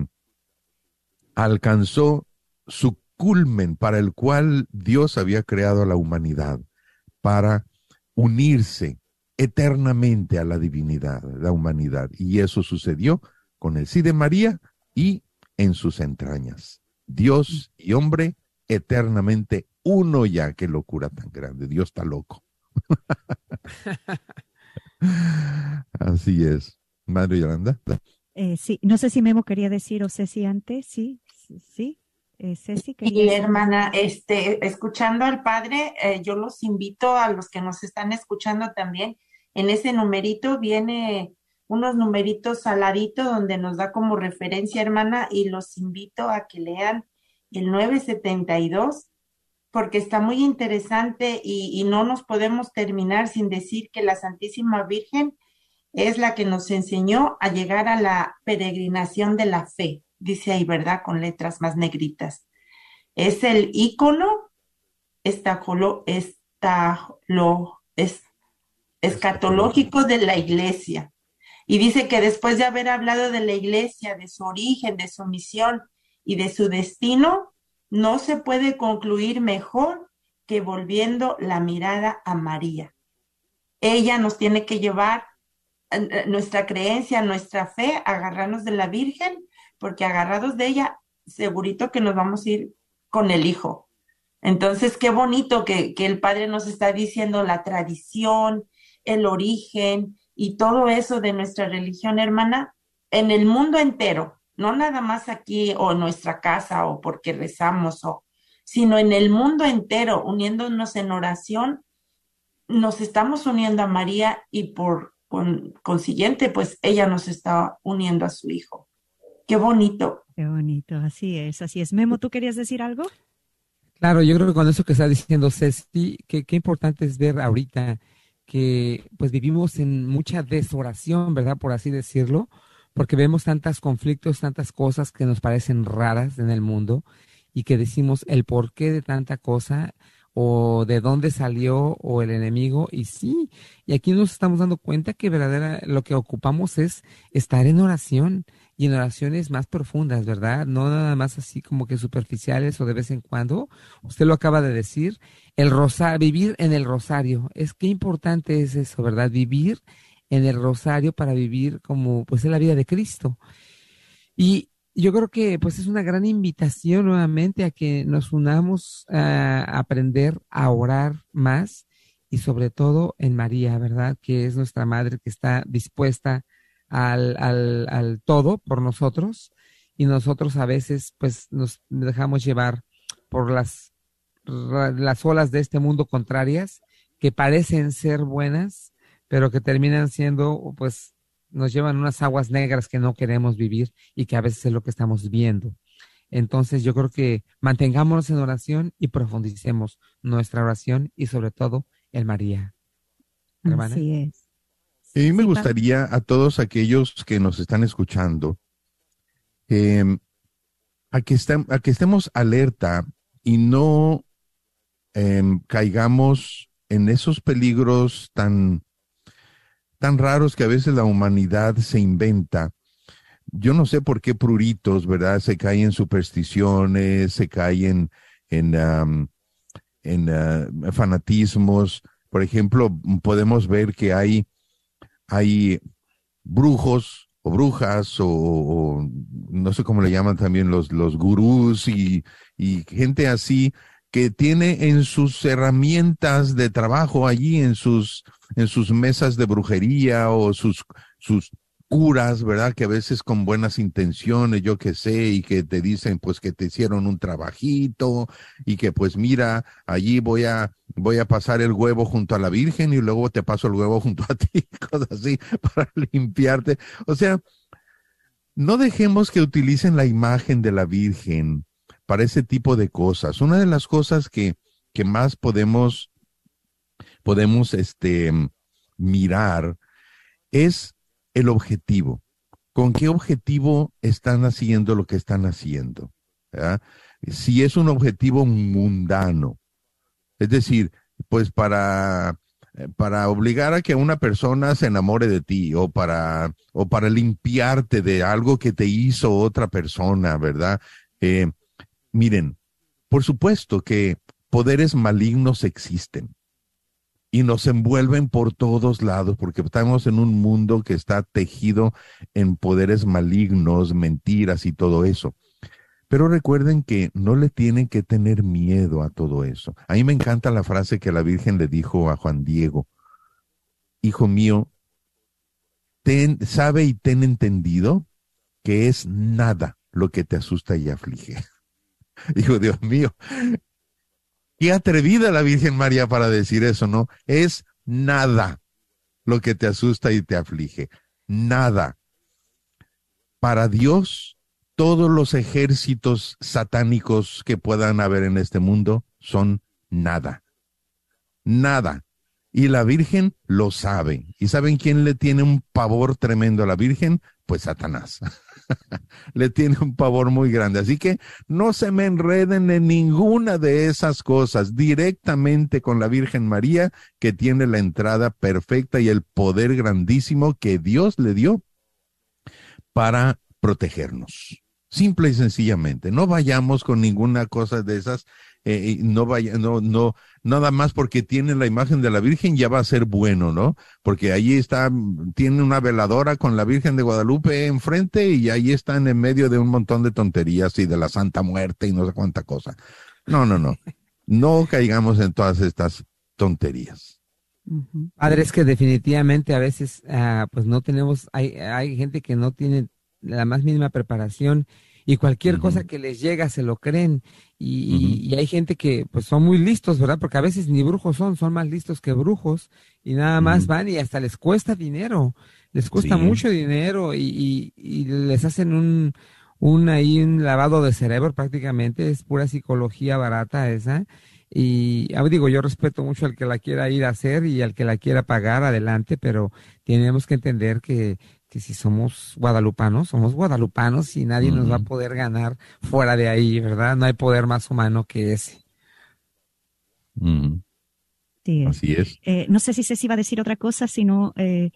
[1.34, 2.26] alcanzó
[2.66, 6.60] su culmen para el cual Dios había creado a la humanidad,
[7.20, 7.66] para
[8.14, 8.98] unirse
[9.36, 12.10] eternamente a la divinidad, la humanidad.
[12.12, 13.20] Y eso sucedió
[13.58, 14.60] con el sí de María
[14.94, 15.22] y
[15.56, 16.80] en sus entrañas.
[17.06, 18.36] Dios y hombre
[18.68, 20.52] eternamente uno ya.
[20.54, 21.66] Qué locura tan grande.
[21.68, 22.44] Dios está loco.
[25.98, 26.78] Así es.
[27.06, 27.78] Madre Yolanda.
[28.34, 31.20] Eh, sí, no sé si Memo quería decir o Ceci antes, sí,
[31.74, 31.98] sí.
[32.38, 37.60] Eh, Ceci, y hermana, este, escuchando al padre, eh, yo los invito a los que
[37.60, 39.16] nos están escuchando también.
[39.54, 41.34] En ese numerito viene
[41.68, 46.60] unos numeritos al ladito donde nos da como referencia, hermana, y los invito a que
[46.60, 47.04] lean
[47.52, 49.11] el 972
[49.72, 55.36] porque está muy interesante y, no nos podemos terminar sin decir que la Santísima Virgen
[55.94, 60.64] es la que nos enseñó a llegar a la peregrinación de la fe, dice ahí,
[60.64, 61.00] ¿verdad?
[61.02, 62.46] Con letras más negritas.
[63.16, 64.50] Es el ícono
[65.24, 68.22] estacolo, estalo, es,
[69.00, 71.12] escatológico de la iglesia.
[71.66, 75.24] Y dice que después de haber hablado de la iglesia, de su origen, de su
[75.24, 75.80] misión
[76.24, 77.51] y de su destino,
[77.92, 80.10] no se puede concluir mejor
[80.46, 82.94] que volviendo la mirada a María.
[83.82, 85.26] Ella nos tiene que llevar
[85.90, 91.92] eh, eh, nuestra creencia, nuestra fe, agarrarnos de la Virgen, porque agarrados de ella, segurito
[91.92, 92.72] que nos vamos a ir
[93.10, 93.90] con el Hijo.
[94.40, 98.64] Entonces, qué bonito que, que el Padre nos está diciendo la tradición,
[99.04, 102.74] el origen y todo eso de nuestra religión hermana
[103.10, 108.04] en el mundo entero no nada más aquí o en nuestra casa o porque rezamos
[108.04, 108.24] o
[108.64, 111.82] sino en el mundo entero, uniéndonos en oración,
[112.68, 115.14] nos estamos uniendo a María y por
[115.82, 118.88] consiguiente, pues ella nos está uniendo a su hijo.
[119.46, 120.24] Qué bonito.
[120.34, 121.92] Qué bonito, así es, así es.
[121.92, 123.04] Memo, ¿tú querías decir algo?
[123.94, 127.40] Claro, yo creo que con eso que está diciendo Ceci, que qué importante es ver
[127.40, 127.98] ahorita
[128.46, 131.56] que pues vivimos en mucha desoración, ¿verdad?
[131.56, 132.48] Por así decirlo,
[132.94, 137.04] porque vemos tantos conflictos, tantas cosas que nos parecen raras en el mundo
[137.54, 139.94] y que decimos el porqué de tanta cosa
[140.34, 143.50] o de dónde salió o el enemigo y sí,
[143.84, 148.46] y aquí nos estamos dando cuenta que verdadera lo que ocupamos es estar en oración
[148.76, 150.66] y en oraciones más profundas, ¿verdad?
[150.66, 153.68] No nada más así como que superficiales o de vez en cuando.
[154.02, 155.20] Usted lo acaba de decir,
[155.56, 157.50] el rosario, vivir en el rosario.
[157.54, 159.30] Es que importante es eso, ¿verdad?
[159.30, 159.82] Vivir
[160.32, 163.38] en el rosario para vivir como pues es la vida de Cristo.
[164.34, 169.62] Y yo creo que pues es una gran invitación nuevamente a que nos unamos a
[169.78, 171.86] aprender a orar más
[172.30, 174.16] y sobre todo en María, ¿verdad?
[174.22, 176.46] Que es nuestra madre que está dispuesta
[176.88, 179.52] al, al, al todo por nosotros
[179.98, 182.84] y nosotros a veces pues nos dejamos llevar
[183.28, 183.92] por las,
[184.44, 186.80] las olas de este mundo contrarias
[187.18, 188.91] que parecen ser buenas,
[189.32, 191.14] pero que terminan siendo, pues,
[191.48, 194.82] nos llevan unas aguas negras que no queremos vivir y que a veces es lo
[194.82, 195.74] que estamos viendo.
[196.30, 202.26] Entonces yo creo que mantengámonos en oración y profundicemos nuestra oración y sobre todo el
[202.26, 202.74] María.
[203.64, 203.94] Hermana.
[203.94, 204.50] Así es.
[205.16, 208.58] A mí me gustaría a todos aquellos que nos están escuchando
[209.66, 210.18] em,
[211.10, 211.38] a, que
[211.70, 213.06] a que estemos alerta
[213.42, 214.26] y no
[215.14, 218.82] em, caigamos en esos peligros tan
[220.02, 222.72] tan raros que a veces la humanidad se inventa.
[223.52, 225.38] Yo no sé por qué pruritos, ¿verdad?
[225.38, 228.10] Se caen en supersticiones, se caen
[228.48, 229.28] en,
[230.02, 232.02] en ah, fanatismos.
[232.30, 232.90] Por ejemplo,
[233.22, 234.44] podemos ver que hay,
[235.28, 235.78] hay
[236.42, 239.08] brujos o brujas o,
[239.50, 242.24] no sé cómo le llaman también los, los gurús y,
[242.56, 243.72] y gente así
[244.10, 248.24] que tiene en sus herramientas de trabajo allí, en sus,
[248.56, 250.84] en sus mesas de brujería o sus,
[251.18, 251.50] sus
[251.88, 252.72] curas, ¿verdad?
[252.72, 256.52] Que a veces con buenas intenciones, yo que sé, y que te dicen pues que
[256.52, 258.28] te hicieron un trabajito
[258.64, 262.48] y que pues mira, allí voy a voy a pasar el huevo junto a la
[262.48, 265.38] Virgen y luego te paso el huevo junto a ti, cosas así
[265.74, 266.78] para limpiarte.
[267.06, 267.38] O sea,
[268.54, 271.66] no dejemos que utilicen la imagen de la Virgen
[272.06, 273.40] para ese tipo de cosas.
[273.40, 274.56] Una de las cosas que
[274.92, 276.10] que más podemos
[277.22, 278.32] podemos este
[278.96, 279.76] mirar
[280.50, 280.94] es
[281.34, 282.22] el objetivo.
[282.72, 286.10] ¿Con qué objetivo están haciendo lo que están haciendo?
[287.26, 289.58] Si es un objetivo mundano,
[290.38, 290.90] es decir,
[291.28, 292.38] pues para,
[292.96, 298.02] para obligar a que una persona se enamore de ti o para, o para limpiarte
[298.02, 300.80] de algo que te hizo otra persona, ¿verdad?
[301.20, 301.50] Eh,
[302.10, 302.56] miren,
[303.08, 304.16] por supuesto que
[304.50, 306.34] poderes malignos existen
[307.34, 311.94] y nos envuelven por todos lados porque estamos en un mundo que está tejido
[312.34, 315.34] en poderes malignos, mentiras y todo eso.
[316.08, 319.74] Pero recuerden que no le tienen que tener miedo a todo eso.
[319.88, 322.86] A mí me encanta la frase que la Virgen le dijo a Juan Diego.
[324.02, 324.70] Hijo mío,
[326.02, 328.06] ten, sabe y ten entendido
[328.62, 331.42] que es nada lo que te asusta y aflige.
[332.34, 333.16] Dijo, Dios mío,
[334.62, 337.08] Qué atrevida la Virgen María para decir eso, ¿no?
[337.26, 338.60] Es nada
[339.24, 340.88] lo que te asusta y te aflige.
[341.26, 341.98] Nada.
[343.40, 344.36] Para Dios,
[344.76, 350.44] todos los ejércitos satánicos que puedan haber en este mundo son nada.
[351.42, 352.04] Nada.
[352.52, 354.28] Y la Virgen lo sabe.
[354.38, 357.20] ¿Y saben quién le tiene un pavor tremendo a la Virgen?
[357.46, 358.20] Pues Satanás.
[359.34, 360.80] le tiene un pavor muy grande.
[360.80, 361.18] Así que
[361.48, 367.32] no se me enreden en ninguna de esas cosas, directamente con la Virgen María, que
[367.32, 371.62] tiene la entrada perfecta y el poder grandísimo que Dios le dio
[372.92, 374.62] para protegernos.
[374.90, 376.10] Simple y sencillamente.
[376.10, 378.26] No vayamos con ninguna cosa de esas
[378.64, 382.68] eh, no vaya, no, no, nada más porque tiene la imagen de la Virgen ya
[382.68, 383.76] va a ser bueno, ¿no?
[384.02, 384.90] Porque ahí está,
[385.34, 389.58] tiene una veladora con la Virgen de Guadalupe enfrente y ahí están en medio de
[389.58, 392.76] un montón de tonterías y de la Santa Muerte y no sé cuánta cosa.
[393.26, 393.76] No, no, no.
[394.26, 396.04] No caigamos en todas estas
[396.36, 397.20] tonterías.
[398.16, 402.52] Padre, es que definitivamente a veces, ah, pues no tenemos, hay, hay gente que no
[402.52, 402.88] tiene
[403.20, 404.66] la más mínima preparación
[405.04, 407.22] y cualquier cosa que les llega se lo creen.
[407.58, 410.18] Y, hay gente que pues son muy listos, ¿verdad?
[410.18, 412.70] Porque a veces ni brujos son, son más listos que brujos
[413.04, 415.34] y nada más van y hasta les cuesta dinero,
[415.72, 419.12] les cuesta mucho dinero y, y, les hacen un,
[419.58, 424.04] un ahí un lavado de cerebro prácticamente, es pura psicología barata esa.
[424.54, 427.74] Y ah, digo, yo respeto mucho al que la quiera ir a hacer y al
[427.74, 429.50] que la quiera pagar adelante, pero
[429.84, 431.16] tenemos que entender que,
[431.52, 436.30] que si somos guadalupanos, somos guadalupanos y nadie nos va a poder ganar fuera de
[436.30, 436.96] ahí, ¿verdad?
[436.96, 438.64] No hay poder más humano que ese.
[441.44, 442.18] Sí, Así es.
[442.24, 444.70] Eh, no sé si Ceci va a decir otra cosa, sino, eh,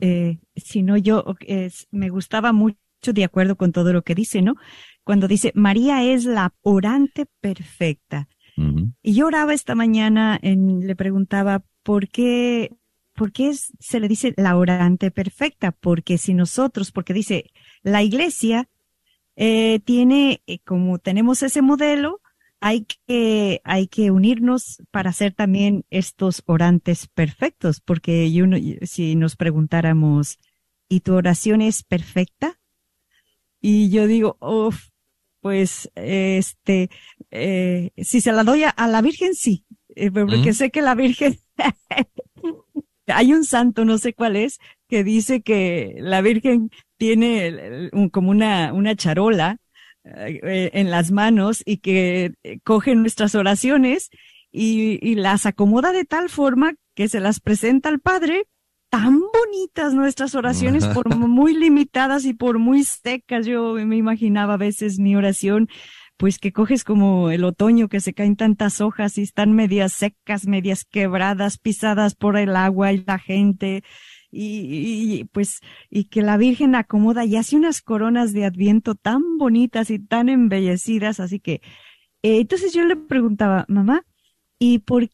[0.00, 1.24] eh, sino yo
[1.90, 2.76] me gustaba mucho
[3.12, 4.54] de acuerdo con todo lo que dice, ¿no?
[5.02, 8.28] Cuando dice, María es la orante perfecta.
[9.02, 12.70] Y yo oraba esta mañana, en, le preguntaba, ¿por qué
[13.14, 15.72] ¿por qué se le dice la orante perfecta?
[15.72, 17.50] Porque si nosotros, porque dice,
[17.82, 18.68] la iglesia
[19.36, 22.20] eh, tiene, eh, como tenemos ese modelo,
[22.60, 28.46] hay que, hay que unirnos para hacer también estos orantes perfectos, porque yo,
[28.82, 30.38] si nos preguntáramos,
[30.88, 32.58] ¿y tu oración es perfecta?
[33.60, 34.88] Y yo digo, uff,
[35.40, 36.90] pues, este,
[37.30, 39.66] eh, si se la doy a, la Virgen, sí,
[40.12, 41.38] porque sé que la Virgen
[43.06, 48.72] hay un santo, no sé cuál es, que dice que la Virgen tiene como una,
[48.72, 49.58] una charola
[50.04, 54.10] eh, en las manos y que eh, coge nuestras oraciones
[54.52, 58.46] y, y las acomoda de tal forma que se las presenta al Padre
[58.94, 63.44] tan bonitas nuestras oraciones, por muy limitadas y por muy secas.
[63.44, 65.68] Yo me imaginaba a veces mi oración
[66.16, 70.46] pues que coges como el otoño que se caen tantas hojas y están medias secas,
[70.46, 73.82] medias quebradas, pisadas por el agua y la gente.
[74.36, 75.60] Y, pues,
[75.90, 80.28] y que la Virgen acomoda y hace unas coronas de adviento tan bonitas y tan
[80.28, 81.20] embellecidas.
[81.20, 81.60] Así que,
[82.22, 84.04] eh, entonces yo le preguntaba, mamá,
[84.58, 85.08] ¿y por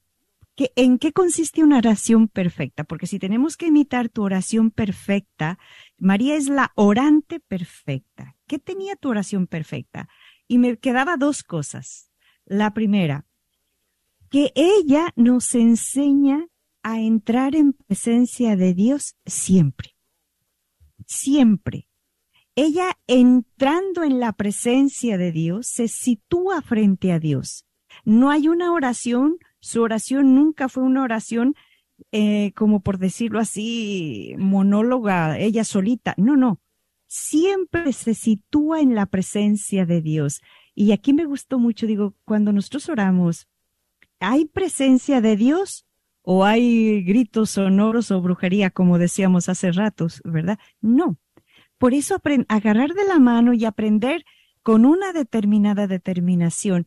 [0.57, 2.85] qué, en qué consiste una oración perfecta?
[2.85, 5.59] Porque si tenemos que imitar tu oración perfecta,
[5.99, 8.37] María es la orante perfecta.
[8.47, 10.09] ¿Qué tenía tu oración perfecta?
[10.51, 12.11] Y me quedaba dos cosas.
[12.45, 13.25] La primera,
[14.31, 16.49] que ella nos enseña
[16.83, 19.95] a entrar en presencia de Dios siempre.
[21.07, 21.89] siempre.
[22.57, 27.65] Ella entrando en la presencia de Dios se sitúa frente a Dios.
[28.05, 31.55] No hay una oración, su oración nunca fue una oración
[32.11, 36.15] eh, como por decirlo así, monóloga, ella solita.
[36.17, 36.61] No, no.
[37.13, 40.43] Siempre se sitúa en la presencia de Dios.
[40.77, 43.49] Y aquí me gustó mucho, digo, cuando nosotros oramos,
[44.21, 45.89] ¿hay presencia de Dios
[46.23, 50.61] o hay gritos sonoros o brujería, como decíamos hace ratos, verdad?
[50.81, 51.19] No.
[51.79, 54.25] Por eso agarrar de la mano y aprender
[54.63, 56.87] con una determinada determinación.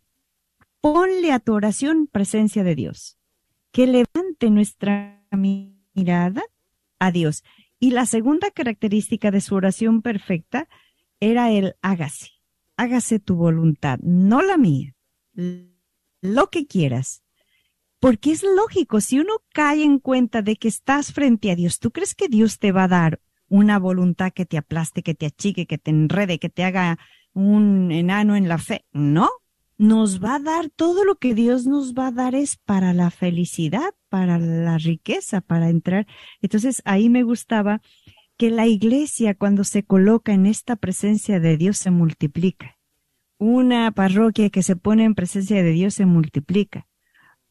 [0.80, 3.18] Ponle a tu oración presencia de Dios.
[3.74, 6.44] Que levante nuestra mirada
[7.00, 7.44] a Dios.
[7.84, 10.70] Y la segunda característica de su oración perfecta
[11.20, 12.30] era el hágase.
[12.78, 14.96] Hágase tu voluntad, no la mía.
[16.22, 17.24] Lo que quieras.
[18.00, 21.92] Porque es lógico, si uno cae en cuenta de que estás frente a Dios, ¿tú
[21.92, 23.20] crees que Dios te va a dar
[23.50, 26.98] una voluntad que te aplaste, que te achique, que te enrede, que te haga
[27.34, 28.86] un enano en la fe?
[28.94, 29.30] No,
[29.84, 33.12] nos va a dar todo lo que Dios nos va a dar es para la
[33.12, 36.08] felicidad, para la riqueza, para entrar.
[36.42, 37.82] Entonces ahí me gustaba
[38.38, 42.78] que la iglesia cuando se coloca en esta presencia de Dios se multiplica.
[43.38, 46.88] Una parroquia que se pone en presencia de Dios se multiplica.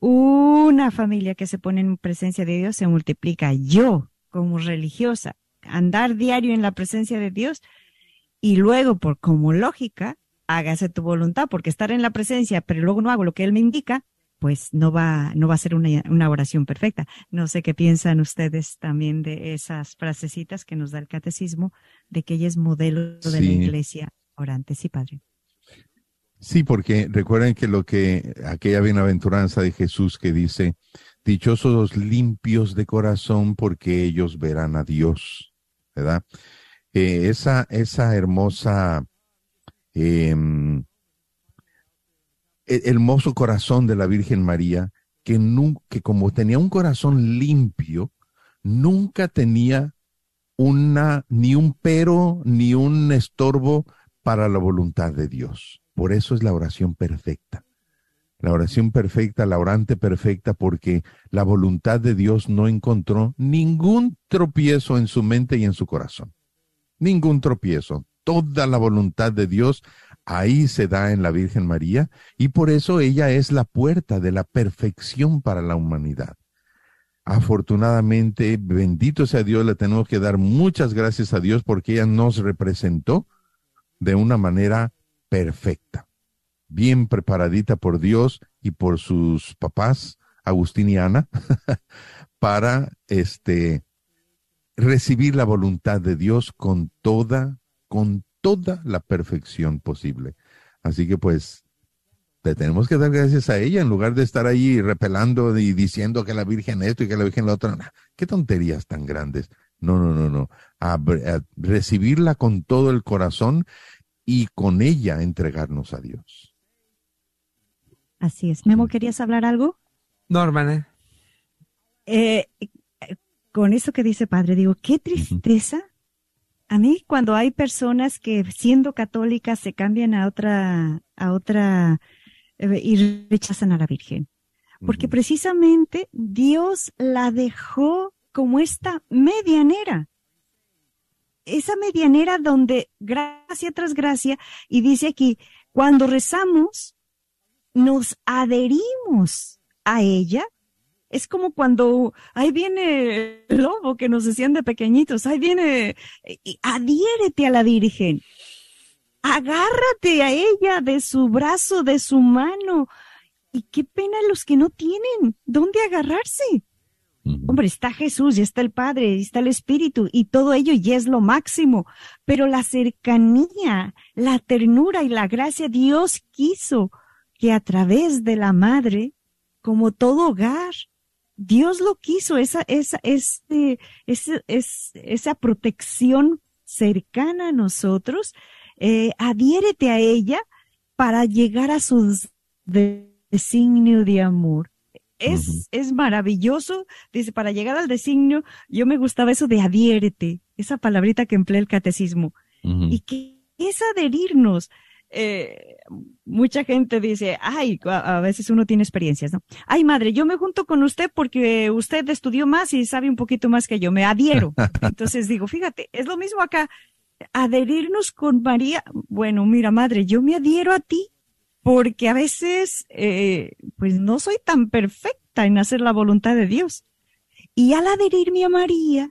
[0.00, 3.52] Una familia que se pone en presencia de Dios se multiplica.
[3.52, 7.60] Yo, como religiosa, andar diario en la presencia de Dios
[8.40, 10.16] y luego, por como lógica,
[10.46, 13.52] hágase tu voluntad, porque estar en la presencia, pero luego no hago lo que Él
[13.52, 14.04] me indica,
[14.38, 17.06] pues no va, no va a ser una, una, oración perfecta.
[17.30, 21.72] No sé qué piensan ustedes también de esas frasecitas que nos da el catecismo,
[22.08, 24.74] de que ella es modelo de la iglesia orante.
[24.74, 25.20] Sí, padre.
[26.42, 30.74] Sí, porque recuerden que lo que aquella bienaventuranza de Jesús que dice,
[31.24, 35.54] dichosos los limpios de corazón porque ellos verán a Dios,
[35.94, 36.24] ¿verdad?
[36.92, 39.04] Eh, esa, esa hermosa,
[39.94, 40.34] eh,
[42.66, 44.90] hermoso corazón de la Virgen María,
[45.24, 45.38] que,
[45.88, 48.12] que como tenía un corazón limpio,
[48.62, 49.94] nunca tenía
[50.56, 53.86] una, ni un pero, ni un estorbo
[54.22, 55.80] para la voluntad de Dios.
[55.94, 57.64] Por eso es la oración perfecta.
[58.38, 64.98] La oración perfecta, la orante perfecta, porque la voluntad de Dios no encontró ningún tropiezo
[64.98, 66.34] en su mente y en su corazón.
[66.98, 68.04] Ningún tropiezo.
[68.24, 69.82] Toda la voluntad de Dios
[70.24, 74.32] ahí se da en la Virgen María y por eso ella es la puerta de
[74.32, 76.36] la perfección para la humanidad.
[77.24, 82.38] Afortunadamente, bendito sea Dios, le tenemos que dar muchas gracias a Dios porque ella nos
[82.38, 83.26] representó
[84.00, 84.92] de una manera
[85.28, 86.08] perfecta,
[86.68, 91.28] bien preparadita por Dios y por sus papás, Agustín y Ana,
[92.40, 93.84] para este
[94.76, 97.60] recibir la voluntad de Dios con toda,
[97.92, 100.34] con toda la perfección posible.
[100.82, 101.62] Así que pues
[102.42, 106.24] le tenemos que dar gracias a ella en lugar de estar ahí repelando y diciendo
[106.24, 107.76] que la Virgen esto y que la Virgen lo otro.
[108.16, 109.50] qué tonterías tan grandes.
[109.78, 110.48] No, no, no, no.
[110.80, 110.98] a
[111.54, 113.66] recibirla con todo el corazón
[114.24, 116.56] y con ella entregarnos a Dios.
[118.20, 118.64] Así es.
[118.64, 119.78] Memo, ¿querías hablar algo?
[120.30, 120.88] No, hermana.
[122.06, 122.46] Eh,
[123.52, 125.91] con eso que dice padre, digo, qué tristeza.
[126.72, 132.00] A mí cuando hay personas que siendo católicas se cambian a otra, a otra
[132.56, 134.26] eh, y rechazan a la Virgen.
[134.80, 140.08] Porque precisamente Dios la dejó como esta medianera
[141.44, 145.38] esa medianera donde gracia tras gracia, y dice aquí,
[145.72, 146.94] cuando rezamos,
[147.74, 150.44] nos adherimos a ella.
[151.12, 155.94] Es como cuando ahí viene el lobo que nos decían de pequeñitos, ahí viene,
[156.62, 158.22] adhiérete a la Virgen,
[159.22, 162.88] agárrate a ella de su brazo, de su mano.
[163.52, 166.64] Y qué pena los que no tienen dónde agarrarse.
[167.24, 171.06] Hombre, está Jesús, ya está el Padre, está el Espíritu y todo ello ya es
[171.06, 171.86] lo máximo.
[172.24, 176.90] Pero la cercanía, la ternura y la gracia, Dios quiso
[177.38, 179.12] que a través de la madre,
[179.60, 180.72] como todo hogar,
[181.46, 188.34] Dios lo quiso, esa, esa, este, esa, esa protección cercana a nosotros,
[188.78, 190.40] eh, adhiérete a ella
[190.96, 192.18] para llegar a su
[192.64, 194.72] designio de amor
[195.22, 196.86] es, es maravilloso.
[197.12, 201.60] Dice, para llegar al designio, yo me gustaba eso de adhiérete, esa palabrita que emplea
[201.60, 202.34] el catecismo.
[202.64, 204.70] Y que es adherirnos.
[205.12, 205.76] Eh,
[206.24, 209.40] mucha gente dice, ay, a, a veces uno tiene experiencias, ¿no?
[209.66, 213.48] Ay, madre, yo me junto con usted porque usted estudió más y sabe un poquito
[213.48, 214.54] más que yo, me adhiero.
[214.82, 216.70] Entonces digo, fíjate, es lo mismo acá,
[217.32, 218.82] adherirnos con María.
[218.92, 221.08] Bueno, mira, madre, yo me adhiero a ti
[221.62, 226.84] porque a veces, eh, pues no soy tan perfecta en hacer la voluntad de Dios.
[227.54, 229.10] Y al adherirme a María,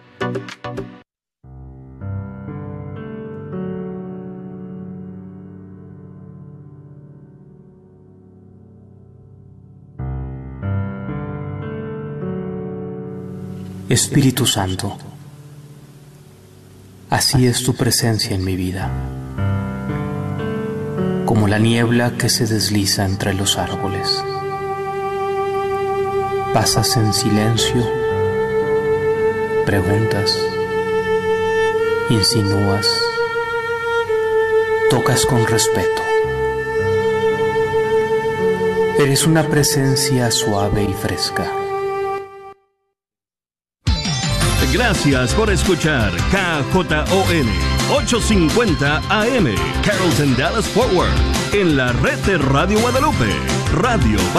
[13.91, 14.97] Espíritu Santo,
[17.09, 18.89] así es tu presencia en mi vida,
[21.25, 24.23] como la niebla que se desliza entre los árboles.
[26.53, 27.85] Pasas en silencio,
[29.65, 30.37] preguntas,
[32.09, 32.87] insinúas,
[34.89, 36.01] tocas con respeto.
[38.99, 41.51] Eres una presencia suave y fresca.
[44.73, 47.47] Gracias por escuchar KJON
[47.91, 51.11] 850 AM Carrollton Dallas Forward
[51.51, 53.29] en la red de Radio Guadalupe.
[53.73, 54.17] Radio